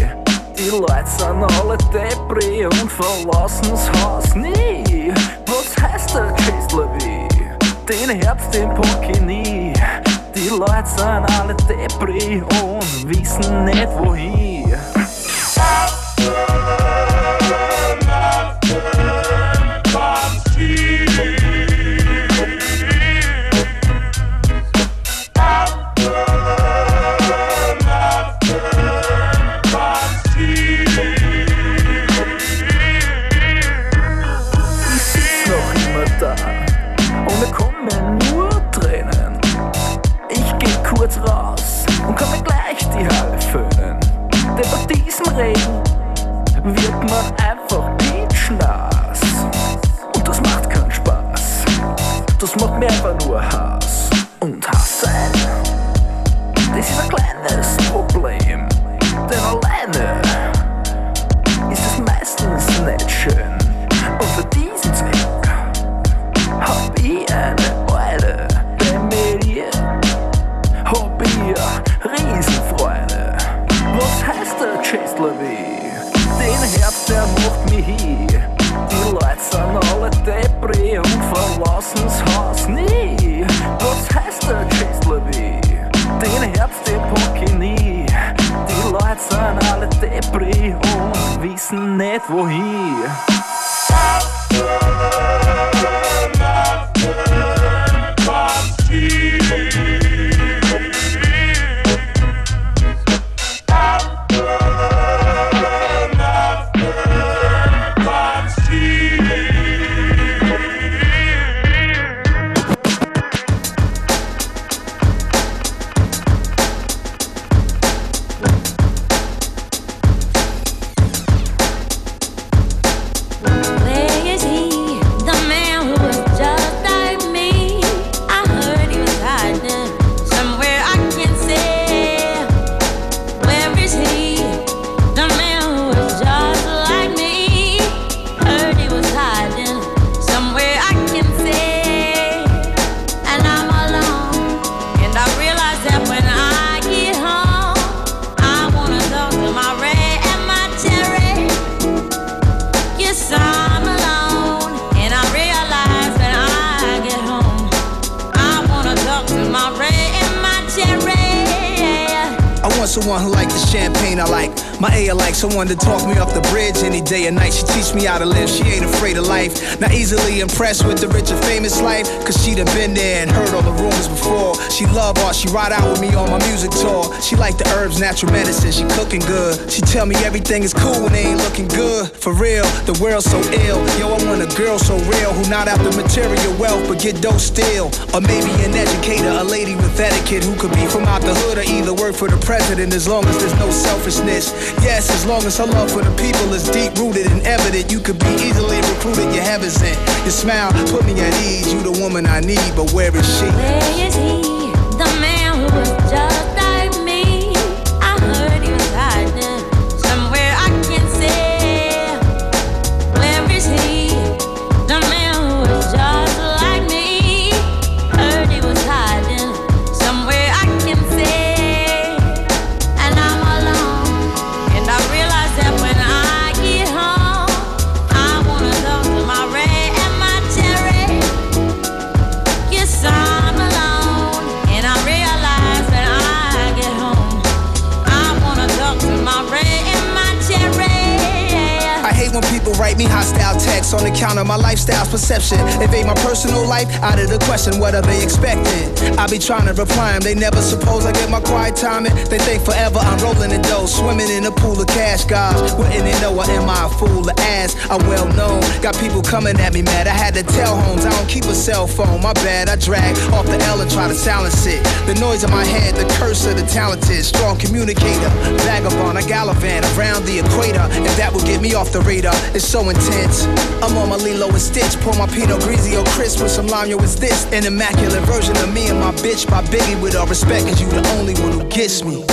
Die 0.57 0.69
Leute 0.71 1.07
sind 1.07 1.43
alle 1.61 1.77
Depri 1.93 2.67
und 2.67 2.91
verlassen's 2.91 3.91
Haus 4.03 4.35
nie. 4.35 5.13
Was 5.47 5.83
heißt 5.83 6.15
der 6.15 6.33
Kistler 6.33 6.89
wie? 6.99 7.29
Den 7.87 8.21
Herbst, 8.21 8.55
den 8.55 8.69
pack 8.75 9.09
ich 9.11 9.21
nie. 9.21 9.73
Die 10.35 10.49
Leute 10.49 10.87
sind 10.87 11.41
alle 11.41 11.55
Depri 11.69 12.43
und 12.43 13.09
wissen 13.09 13.65
nicht 13.65 13.89
wohin. 13.99 14.73
herbs, 177.93 178.01
natural 178.01 178.33
medicine, 178.33 178.73
she 178.73 178.85
cooking 178.97 179.21
good. 179.21 179.71
She 179.71 179.81
tell 179.83 180.07
me 180.07 180.17
everything 180.25 180.63
is 180.63 180.75
cool 180.75 181.03
when 181.03 181.13
they 181.13 181.27
ain't 181.27 181.39
looking 181.39 181.69
good. 181.69 182.11
For 182.11 182.33
real, 182.33 182.65
the 182.85 182.99
world's 183.03 183.31
so 183.31 183.39
ill. 183.67 183.81
Yo, 183.99 184.09
I 184.09 184.19
want 184.29 184.43
a 184.43 184.51
girl 184.57 184.79
so 184.79 184.97
real 185.11 185.33
who 185.33 185.49
not 185.51 185.69
after 185.69 185.91
material 185.97 186.55
wealth 186.59 186.87
but 186.89 187.01
get 187.01 187.21
dope 187.21 187.41
still. 187.41 187.91
Or 188.15 188.21
maybe 188.21 188.51
an 188.65 188.75
educator, 188.75 189.29
a 189.29 189.45
lady 189.45 189.75
with 189.77 189.99
etiquette 189.99 190.45
who 190.45 190.55
could 190.57 190.73
be 190.73 190.87
from 190.87 191.05
out 191.05 191.23
the 191.23 191.35
hood 191.35 191.59
or 191.59 191.67
either 191.67 191.95
work 191.95 192.15
for 192.15 192.29
the 192.29 192.39
president 192.45 192.93
as 192.95 193.09
long 193.09 193.25
as 193.27 193.39
there's 193.39 193.59
no 193.59 193.71
selfishness. 193.71 194.53
Yes, 194.83 195.11
as 195.11 195.27
long 195.27 195.45
as 195.45 195.59
her 195.59 195.67
love 195.67 195.91
for 195.91 196.03
the 196.03 196.15
people 196.17 196.53
is 196.53 196.65
deep 196.69 196.95
rooted 196.97 197.27
and 197.27 197.43
evident, 197.47 197.91
you 197.91 198.01
could 198.01 198.19
be 198.19 198.33
easily 198.41 198.79
recruited. 198.93 199.33
Your 199.35 199.45
heavens 199.45 199.81
in 199.83 199.97
your 200.25 200.35
smile, 200.35 200.73
put 200.91 201.05
me 201.05 201.13
at 201.21 201.35
ease. 201.43 201.73
You 201.73 201.81
the 201.83 201.99
woman 202.01 202.27
I 202.27 202.41
need, 202.41 202.73
but 202.77 202.93
where 202.93 203.15
is 203.15 203.27
she? 203.39 203.47
Where 203.47 204.07
is 204.07 204.15
he? 204.15 204.73
The 204.97 205.09
man 205.21 205.57
who 205.57 205.77
was 205.77 205.89
just 206.11 206.52
me 243.03 243.09
hostile 243.09 243.42
on 243.93 244.07
account 244.07 244.39
of 244.39 244.47
my 244.47 244.57
lifestyle's 244.57 245.09
perception. 245.09 245.59
Invade 245.81 246.07
my 246.07 246.15
personal 246.15 246.67
life 246.67 246.89
out 247.03 247.19
of 247.19 247.29
the 247.29 247.39
question, 247.45 247.79
what 247.79 247.95
are 247.95 248.03
they 248.03 248.23
expecting? 248.23 248.89
I 249.19 249.27
be 249.27 249.39
trying 249.39 249.67
to 249.67 249.75
reply 249.75 250.13
them, 250.13 250.23
they 250.23 250.35
never 250.35 250.61
suppose 250.63 251.05
I 251.05 251.13
get 251.13 251.31
my 251.31 251.41
quiet 251.41 251.77
time. 251.77 252.05
They 252.05 252.39
think 252.39 252.65
forever 252.65 252.99
I'm 252.99 253.19
rolling 253.21 253.51
in 253.51 253.63
dough, 253.63 253.87
swimming 253.87 254.31
in 254.31 254.45
a 254.45 254.51
pool 254.51 254.81
of 254.81 254.87
cash, 254.89 255.25
guys. 255.25 255.75
Wouldn't 255.75 256.05
they 256.05 256.19
know 256.21 256.35
or 256.37 256.45
am 256.45 256.69
I 256.69 256.87
a 256.87 256.89
fool? 256.89 257.23
The 257.23 257.35
ass, 257.41 257.77
I'm 257.91 258.01
well 258.09 258.27
known. 258.35 258.61
Got 258.81 258.97
people 258.99 259.23
coming 259.23 259.59
at 259.61 259.73
me 259.73 259.83
mad. 259.83 260.07
I 260.07 260.17
had 260.17 260.35
to 260.35 260.43
tell 260.43 260.77
homes 260.77 261.05
I 261.05 261.11
don't 261.11 261.29
keep 261.29 261.45
a 261.45 261.55
cell 261.55 261.87
phone. 261.87 262.23
My 262.23 262.33
bad, 262.35 262.69
I 262.69 262.77
drag 262.77 263.17
off 263.33 263.47
the 263.47 263.59
L 263.67 263.81
and 263.81 263.91
try 263.91 264.09
to 264.09 264.15
silence 264.15 264.67
it. 264.67 264.83
The 265.07 265.15
noise 265.21 265.45
in 265.45 265.51
my 265.51 265.65
head, 265.65 265.95
the 265.95 266.07
curse 266.15 266.47
of 266.47 266.57
the 266.57 266.67
talented, 266.67 267.25
strong 267.25 267.59
communicator, 267.59 268.31
vagabond. 268.65 269.19
I 269.19 269.23
gallivant 269.27 269.85
around 269.97 270.25
the 270.25 270.39
equator, 270.39 270.81
and 270.81 271.13
that 271.19 271.33
will 271.33 271.45
get 271.45 271.61
me 271.61 271.75
off 271.75 271.93
the 271.93 272.01
radar. 272.01 272.35
It's 272.55 272.67
so 272.67 272.89
intense. 272.89 273.47
I'm 273.83 273.99
on 273.99 274.11
my 274.11 274.17
Lilo 274.17 274.49
and 274.49 274.61
Stitch, 274.61 274.97
pour 275.01 275.13
my 275.15 275.27
Pinot 275.27 275.61
Grigio 275.63 276.07
crisp 276.11 276.41
with 276.41 276.53
some 276.53 276.69
lime. 276.69 276.89
Yo, 276.89 276.99
is 276.99 277.17
this 277.17 277.47
an 277.53 277.67
immaculate 277.67 278.23
version 278.23 278.57
of 278.59 278.73
me 278.73 278.89
and 278.89 279.01
my 279.01 279.11
bitch? 279.11 279.51
By 279.51 279.61
Biggie, 279.65 280.01
with 280.01 280.15
all 280.15 280.27
respect, 280.29 280.69
cause 280.69 280.81
you 280.81 280.89
the 280.89 281.05
only 281.19 281.35
one 281.35 281.51
who 281.51 281.69
gets 281.69 282.05
me. 282.05 282.25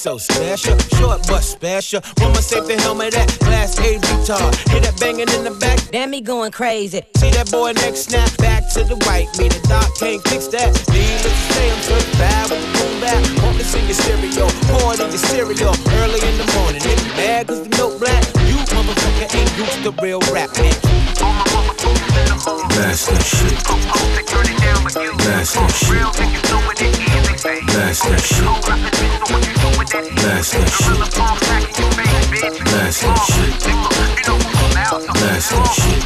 So 0.00 0.16
special, 0.16 0.78
short 0.96 1.20
but 1.28 1.42
special. 1.42 2.00
Woman 2.20 2.40
save 2.40 2.64
the 2.64 2.80
helmet 2.80 3.12
that 3.12 3.28
class 3.44 3.78
A 3.80 4.00
retard. 4.00 4.56
Hear 4.72 4.80
that 4.80 4.98
banging 4.98 5.28
in 5.28 5.44
the 5.44 5.52
back, 5.60 5.76
Damn 5.92 6.08
me 6.08 6.22
going 6.22 6.52
crazy. 6.52 7.02
See 7.16 7.30
that 7.36 7.50
boy 7.50 7.72
next 7.72 8.08
snap 8.08 8.34
back 8.38 8.64
to 8.72 8.80
the 8.82 8.96
right. 9.04 9.28
Me 9.36 9.48
the 9.48 9.60
doc 9.68 9.92
can't 10.00 10.22
fix 10.28 10.48
that. 10.56 10.72
Needless 10.88 11.20
to 11.20 11.52
say, 11.52 11.70
I'm 11.70 11.82
certified 11.84 12.48
with 12.48 12.64
the 12.64 12.70
boom 12.80 13.00
back. 13.04 13.20
Want 13.44 13.58
this 13.58 13.74
in 13.76 13.84
your 13.84 13.98
stereo, 14.00 14.48
it 14.48 15.00
in 15.04 15.10
your 15.12 15.24
cereal. 15.28 15.76
Early 16.00 16.20
in 16.24 16.34
the 16.40 16.48
morning, 16.56 16.80
nigga 16.80 17.16
mad 17.20 17.48
cause 17.48 17.60
the 17.60 17.76
milk 17.76 18.00
black. 18.00 18.24
You 18.48 18.56
motherfucker 18.72 19.28
ain't 19.36 19.52
used 19.60 19.84
to 19.84 19.92
real 20.00 20.20
rap, 20.32 20.48
man. 20.56 20.99
Blast 22.10 23.06
that 23.10 23.22
shit. 23.22 23.54
Blast 25.18 25.54
that 25.54 25.70
shit. 25.70 26.02
Blast 27.66 28.02
that 28.02 28.20
shit. 28.20 28.46
Blast 30.16 30.52
that 30.52 30.60
shit. 30.60 30.60
Blast 30.60 30.60
that 30.60 30.68
shit. 30.70 30.98
Blast 35.14 35.50
that 35.50 35.66
shit. 35.70 36.00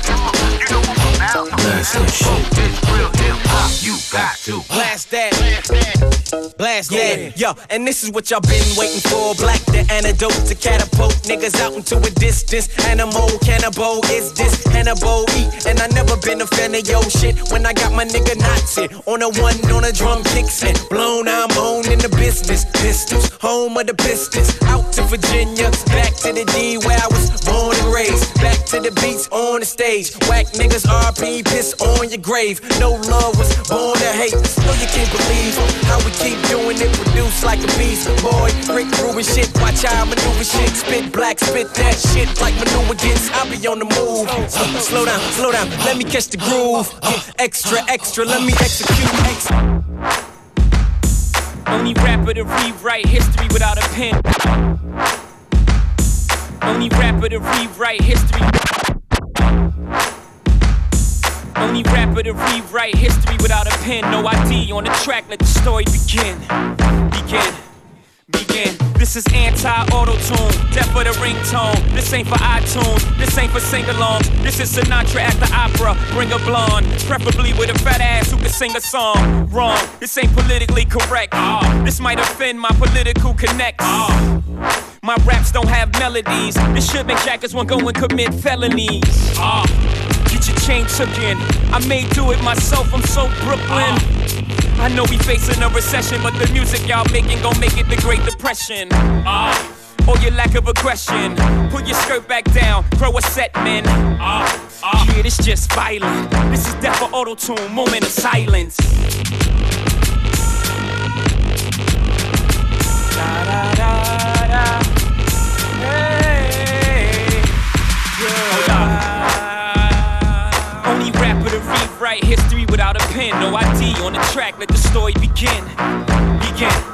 Blast 1.56 1.94
that 1.94 2.08
shit. 2.10 2.44
You 3.82 3.94
got 4.12 4.36
to 4.44 4.60
blast 4.68 5.10
that. 5.10 5.33
That. 6.88 7.38
Yo, 7.38 7.54
and 7.70 7.86
this 7.86 8.04
is 8.04 8.10
what 8.10 8.30
y'all 8.30 8.40
been 8.40 8.64
waiting 8.76 9.00
for. 9.00 9.34
Black 9.36 9.60
the 9.72 9.86
antidote 9.90 10.46
to 10.46 10.54
catapult 10.54 11.14
niggas 11.24 11.58
out 11.60 11.74
into 11.74 11.96
a 11.96 12.10
distance. 12.20 12.68
Animal 12.86 13.28
cannibal 13.40 14.04
is 14.12 14.32
this 14.34 14.62
Hannibal 14.66 15.24
E. 15.36 15.48
And 15.66 15.80
I 15.80 15.86
never 15.88 16.16
been 16.18 16.40
a 16.40 16.46
fan 16.46 16.74
of 16.74 16.86
yo 16.86 17.00
shit. 17.02 17.40
When 17.50 17.64
I 17.64 17.72
got 17.72 17.92
my 17.92 18.04
nigga 18.04 18.36
Nazi 18.36 18.88
on 19.06 19.22
a 19.22 19.30
one 19.40 19.56
on 19.72 19.84
a 19.84 19.92
drum 19.92 20.22
Dixon. 20.34 20.74
Blown, 20.90 21.28
I'm 21.28 21.50
on 21.56 21.90
in 21.90 21.98
the 21.98 22.08
business. 22.20 22.64
Pistols, 22.80 23.30
home 23.40 23.76
of 23.76 23.86
the 23.86 23.94
Pistons. 23.94 24.52
Out 24.64 24.92
to 24.94 25.02
Virginia, 25.02 25.70
back 25.88 26.12
to 26.24 26.32
the 26.32 26.44
D 26.52 26.78
where 26.84 26.98
I 26.98 27.08
was 27.08 27.30
born 27.44 27.76
and 27.76 27.94
raised. 27.94 28.34
Back 28.40 28.60
to 28.72 28.80
the 28.80 28.92
beats 29.00 29.28
on 29.28 29.60
the 29.60 29.66
stage. 29.66 30.12
Whack 30.28 30.46
niggas 30.58 30.86
RP, 30.86 31.44
piss 31.44 31.74
on 31.80 32.10
your 32.10 32.20
grave. 32.20 32.60
No 32.78 32.92
love 33.08 33.38
was 33.38 33.56
born 33.68 33.96
to 33.98 34.12
hate. 34.12 34.36
No, 34.64 34.72
you 34.76 34.88
can't 34.92 35.10
believe 35.10 35.54
how 35.88 35.98
we 36.04 36.10
keep 36.20 36.38
doing 36.48 36.73
it. 36.80 36.92
Produce 36.94 37.44
like 37.44 37.60
a 37.62 37.70
beast, 37.78 38.08
boy. 38.22 38.50
Rick 38.72 38.90
Rubin 38.98 39.24
shit. 39.24 39.50
Watch 39.60 39.82
how 39.82 40.02
I 40.02 40.04
maneuver 40.04 40.44
shit. 40.44 40.70
Spit 40.70 41.12
black, 41.12 41.38
spit 41.38 41.72
that 41.74 41.96
shit 41.98 42.28
like 42.40 42.54
maneuver 42.54 42.94
gets. 42.94 43.30
I 43.30 43.48
be 43.50 43.66
on 43.66 43.78
the 43.78 43.84
move. 43.84 44.28
Uh, 44.28 44.48
slow 44.80 45.04
down, 45.04 45.20
slow 45.32 45.52
down. 45.52 45.68
Let 45.84 45.96
me 45.96 46.04
catch 46.04 46.28
the 46.28 46.38
groove. 46.38 46.92
Uh, 47.02 47.20
extra, 47.38 47.78
extra. 47.88 48.24
Let 48.24 48.42
me 48.42 48.52
execute. 48.52 49.10
Extra. 49.30 49.84
Only 51.66 51.94
rapper 51.94 52.34
to 52.34 52.44
rewrite 52.44 53.06
history 53.06 53.48
without 53.48 53.78
a 53.78 53.88
pen. 53.90 54.20
Only 56.62 56.88
rapper 56.90 57.28
to 57.28 57.38
rewrite 57.38 58.00
history. 58.00 58.93
Only 61.64 61.82
rapper 61.84 62.22
to 62.22 62.34
rewrite 62.34 62.94
history 62.94 63.36
without 63.38 63.66
a 63.66 63.76
pen. 63.78 64.02
No 64.10 64.26
ID 64.26 64.70
on 64.70 64.84
the 64.84 64.90
track, 65.02 65.24
let 65.30 65.38
the 65.38 65.46
story 65.46 65.84
begin. 65.84 66.38
Begin. 67.08 67.54
Begin. 68.30 68.76
This 68.98 69.16
is 69.16 69.24
anti-auto 69.32 70.12
tune, 70.12 70.72
death 70.72 70.92
for 70.92 71.04
the 71.04 71.16
ringtone. 71.24 71.82
This 71.94 72.12
ain't 72.12 72.28
for 72.28 72.36
iTunes, 72.36 73.00
this 73.16 73.36
ain't 73.38 73.50
for 73.50 73.60
sing-alongs. 73.60 74.26
This 74.42 74.60
is 74.60 74.76
Sinatra 74.76 75.22
at 75.22 75.34
the 75.40 75.50
opera. 75.54 75.96
Bring 76.12 76.32
a 76.32 76.38
blonde, 76.40 76.86
preferably 77.06 77.54
with 77.54 77.74
a 77.74 77.78
fat 77.78 78.02
ass 78.02 78.30
who 78.30 78.36
can 78.36 78.50
sing 78.50 78.76
a 78.76 78.80
song. 78.80 79.48
Wrong, 79.50 79.78
this 80.00 80.16
ain't 80.18 80.34
politically 80.34 80.84
correct. 80.84 81.32
Ah, 81.32 81.82
this 81.82 81.98
might 81.98 82.18
offend 82.18 82.60
my 82.60 82.72
political 82.72 83.32
connects. 83.32 83.84
Ah, 83.86 84.92
my 85.02 85.16
raps 85.24 85.50
don't 85.50 85.68
have 85.68 85.90
melodies. 85.98 86.56
This 86.74 86.90
should 86.90 87.06
make 87.06 87.18
jackers 87.24 87.54
want 87.54 87.70
go 87.70 87.78
and 87.78 87.94
commit 87.94 88.34
felonies. 88.34 89.38
Get 90.44 90.48
your 90.48 90.66
chain 90.66 90.86
took 90.86 91.18
in. 91.18 91.38
I 91.72 91.84
may 91.86 92.06
do 92.08 92.30
it 92.30 92.42
myself. 92.42 92.92
I'm 92.92 93.02
so 93.02 93.28
Brooklyn. 93.42 93.94
I 94.80 94.88
know 94.94 95.04
we 95.08 95.18
facing 95.18 95.62
a 95.62 95.68
recession, 95.68 96.20
but 96.22 96.34
the 96.34 96.50
music 96.52 96.86
y'all 96.88 97.06
making 97.12 97.40
gon' 97.42 97.58
make 97.60 97.76
it 97.78 97.88
the 97.88 97.96
Great 97.96 98.24
Depression. 98.24 98.88
Ah. 98.92 99.54
Or 100.06 100.18
your 100.18 100.32
lack 100.32 100.54
of 100.54 100.68
aggression. 100.68 101.36
Pull 101.70 101.82
your 101.82 101.96
skirt 101.96 102.28
back 102.28 102.44
down, 102.52 102.84
throw 102.96 103.16
a 103.16 103.22
set, 103.22 103.54
man. 103.56 103.84
Ah, 104.20 104.70
ah. 104.82 105.14
Yeah, 105.14 105.22
this 105.22 105.38
just 105.38 105.72
violent. 105.72 106.30
This 106.50 106.66
is 106.66 106.74
death 106.74 106.98
for 106.98 107.08
auto 107.14 107.34
tune, 107.34 107.72
moment 107.72 108.02
of 108.02 108.10
silence. 108.10 108.76
Da, 113.16 113.44
da, 113.44 113.74
da. 113.74 114.93
without 122.84 123.02
a 123.02 123.12
pen, 123.14 123.30
no 123.40 123.54
ID 123.56 123.94
on 124.02 124.12
the 124.12 124.18
track, 124.32 124.58
let 124.58 124.68
the 124.68 124.76
story 124.76 125.12
begin. 125.14 125.64
Begin. 126.40 126.93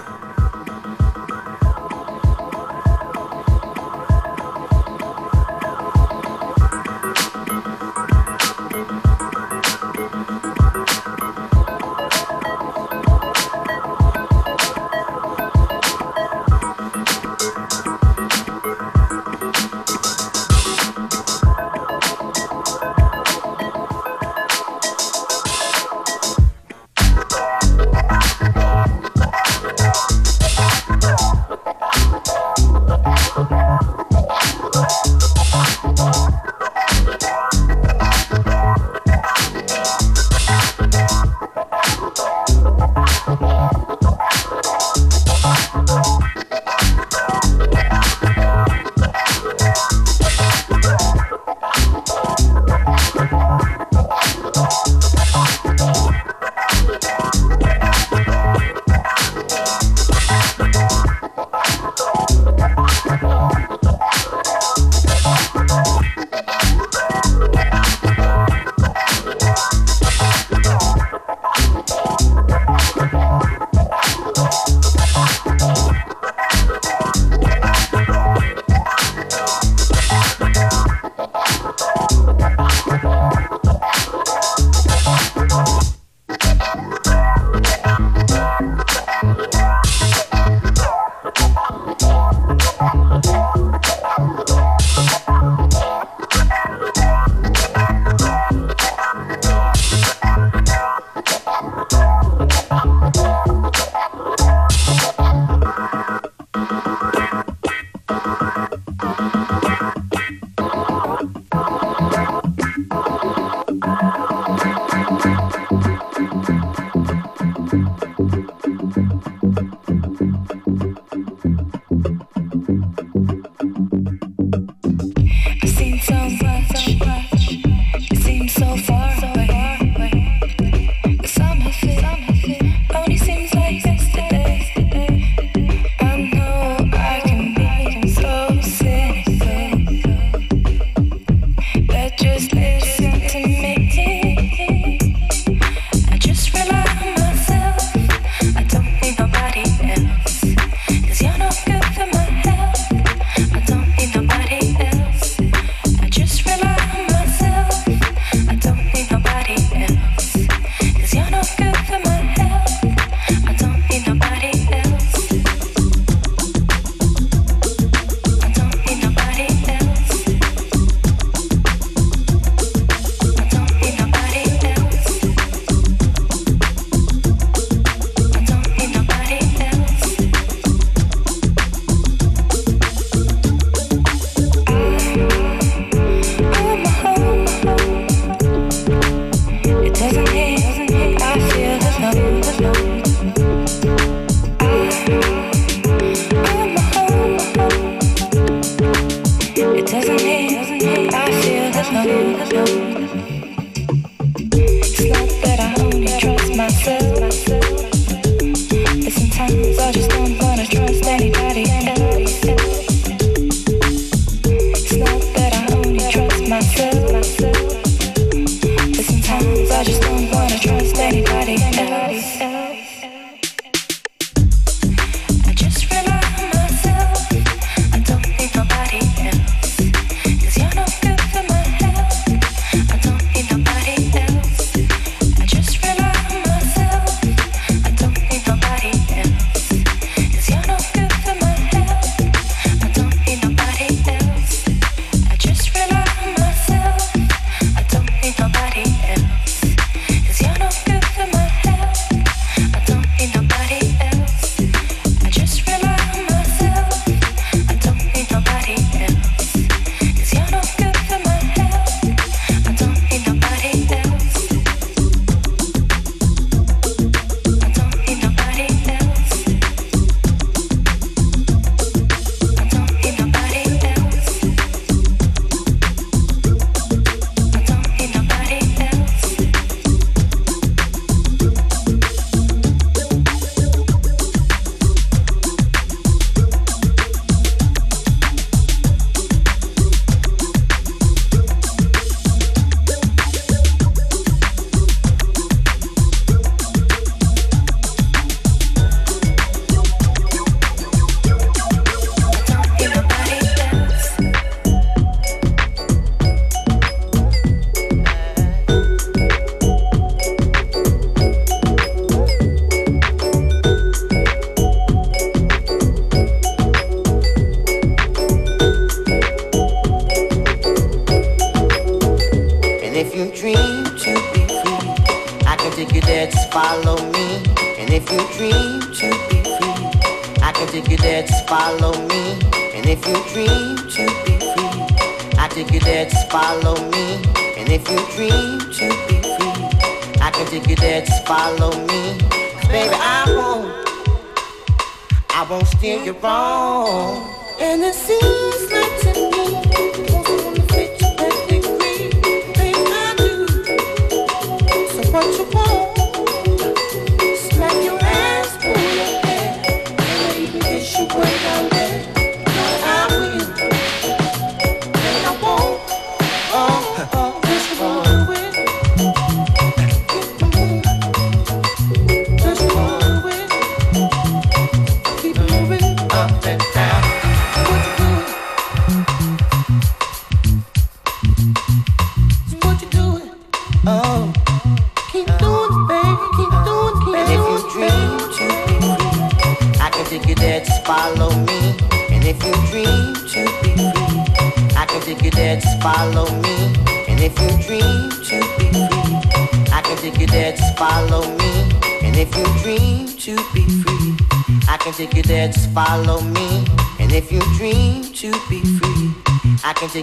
Please 348.21 348.71
not 348.71 349.01
to 349.03 349.40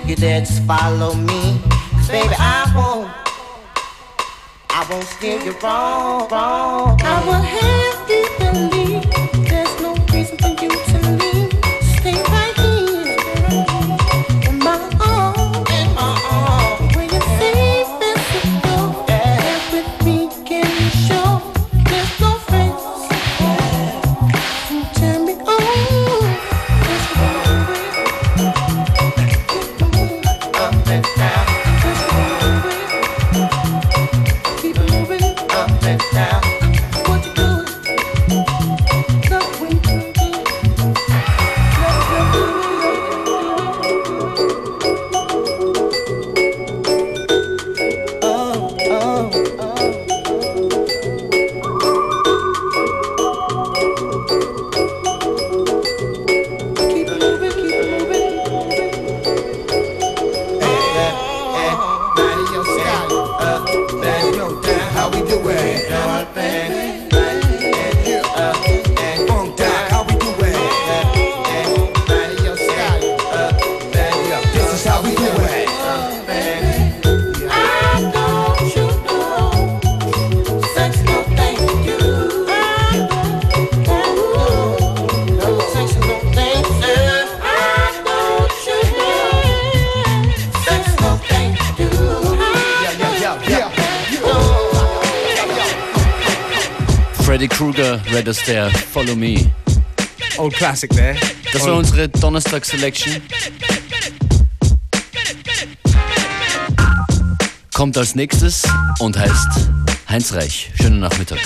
You 0.07 0.15
dare 0.15 0.39
just 0.39 0.63
follow 0.63 1.13
me. 1.15 1.59
Cause 1.91 2.07
baby, 2.07 2.33
I 2.39 2.71
won't. 2.73 3.11
I 4.69 4.87
won't 4.89 5.03
steer 5.03 5.37
you 5.41 5.51
wrong, 5.61 6.29
wrong. 6.29 6.97
I 7.03 7.25
will 7.25 7.33
have 7.33 8.07
to. 8.07 8.16
Klassik, 100.77 100.93
ne? 100.93 101.15
Das 101.51 101.65
war 101.65 101.75
unsere 101.75 102.07
Donnerstag-Selection. 102.07 103.15
Kommt 107.73 107.97
als 107.97 108.13
nächstes 108.13 108.61
und 108.99 109.17
heißt 109.17 109.69
Heinz 110.07 110.33
Reich. 110.33 110.71
Schönen 110.79 110.99
Nachmittag. 110.99 111.39